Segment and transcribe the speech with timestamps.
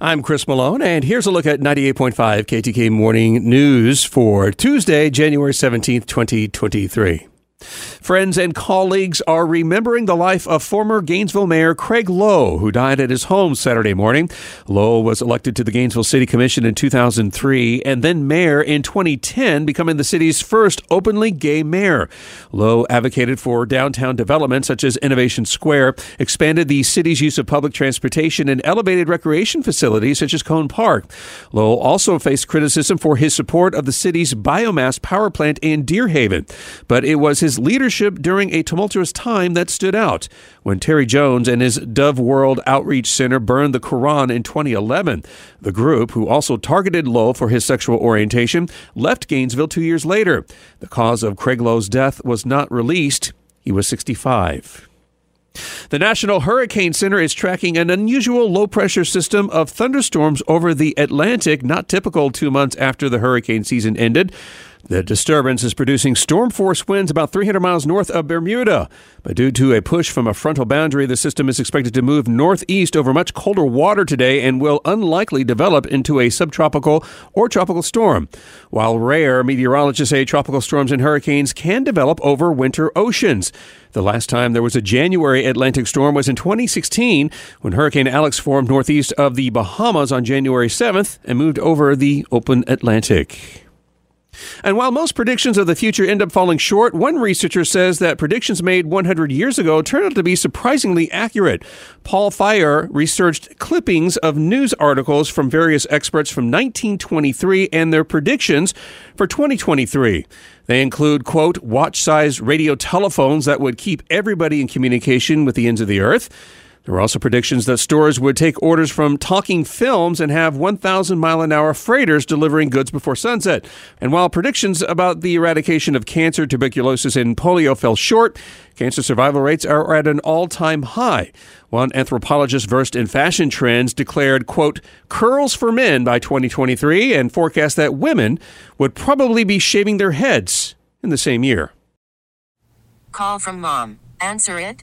[0.00, 2.14] I'm Chris Malone, and here's a look at 98.5
[2.46, 7.28] KTK Morning News for Tuesday, January 17th, 2023.
[8.02, 12.98] Friends and colleagues are remembering the life of former Gainesville Mayor Craig Lowe, who died
[12.98, 14.28] at his home Saturday morning.
[14.66, 19.64] Lowe was elected to the Gainesville City Commission in 2003 and then mayor in 2010,
[19.64, 22.10] becoming the city's first openly gay mayor.
[22.50, 27.72] Lowe advocated for downtown development such as Innovation Square, expanded the city's use of public
[27.72, 31.04] transportation, and elevated recreation facilities such as Cone Park.
[31.52, 36.52] Lowe also faced criticism for his support of the city's biomass power plant in Deerhaven,
[36.88, 40.28] but it was his leadership during a tumultuous time that stood out
[40.62, 45.24] when Terry Jones and his Dove World Outreach Center burned the Quran in 2011.
[45.60, 50.46] The group, who also targeted Lowe for his sexual orientation, left Gainesville two years later.
[50.80, 53.32] The cause of Craig Lowe's death was not released.
[53.60, 54.88] He was 65.
[55.90, 60.94] The National Hurricane Center is tracking an unusual low pressure system of thunderstorms over the
[60.96, 64.32] Atlantic, not typical two months after the hurricane season ended.
[64.84, 68.88] The disturbance is producing storm force winds about 300 miles north of Bermuda.
[69.22, 72.26] But due to a push from a frontal boundary, the system is expected to move
[72.26, 77.82] northeast over much colder water today and will unlikely develop into a subtropical or tropical
[77.82, 78.28] storm.
[78.70, 83.52] While rare, meteorologists say tropical storms and hurricanes can develop over winter oceans.
[83.92, 88.40] The last time there was a January Atlantic storm was in 2016 when Hurricane Alex
[88.40, 93.62] formed northeast of the Bahamas on January 7th and moved over the open Atlantic.
[94.64, 98.18] And while most predictions of the future end up falling short, one researcher says that
[98.18, 101.64] predictions made 100 years ago turn out to be surprisingly accurate.
[102.04, 108.72] Paul Fairie researched clippings of news articles from various experts from 1923 and their predictions
[109.16, 110.26] for 2023.
[110.66, 115.66] They include, quote, watch sized radio telephones that would keep everybody in communication with the
[115.66, 116.30] ends of the earth
[116.84, 121.16] there were also predictions that stores would take orders from talking films and have 1,000
[121.16, 123.64] mile an hour freighters delivering goods before sunset.
[124.00, 128.36] And while predictions about the eradication of cancer, tuberculosis, and polio fell short,
[128.74, 131.30] cancer survival rates are at an all time high.
[131.70, 137.76] One anthropologist versed in fashion trends declared, quote, curls for men by 2023 and forecast
[137.76, 138.40] that women
[138.76, 141.70] would probably be shaving their heads in the same year.
[143.12, 144.00] Call from mom.
[144.20, 144.82] Answer it.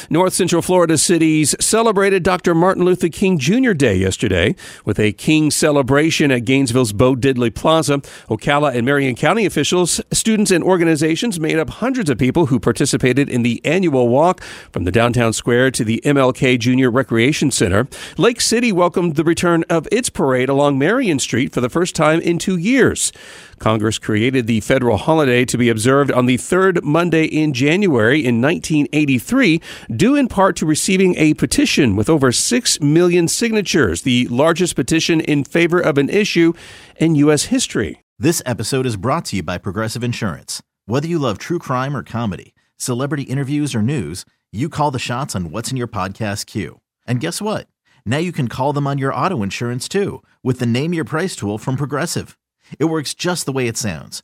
[0.11, 2.53] North Central Florida cities celebrated Dr.
[2.53, 3.71] Martin Luther King Jr.
[3.71, 7.99] Day yesterday with a King celebration at Gainesville's Bo Diddley Plaza.
[8.27, 13.29] Ocala and Marion County officials, students, and organizations made up hundreds of people who participated
[13.29, 14.41] in the annual walk
[14.73, 16.89] from the downtown square to the MLK Jr.
[16.89, 17.87] Recreation Center.
[18.17, 22.19] Lake City welcomed the return of its parade along Marion Street for the first time
[22.19, 23.13] in two years.
[23.61, 28.41] Congress created the federal holiday to be observed on the third Monday in January in
[28.41, 29.61] 1983,
[30.01, 35.21] due in part to receiving a petition with over 6 million signatures, the largest petition
[35.21, 36.53] in favor of an issue
[36.95, 37.43] in U.S.
[37.43, 38.01] history.
[38.17, 40.59] This episode is brought to you by Progressive Insurance.
[40.87, 45.35] Whether you love true crime or comedy, celebrity interviews or news, you call the shots
[45.35, 46.79] on what's in your podcast queue.
[47.05, 47.67] And guess what?
[48.03, 51.35] Now you can call them on your auto insurance too with the Name Your Price
[51.35, 52.39] tool from Progressive.
[52.79, 54.23] It works just the way it sounds.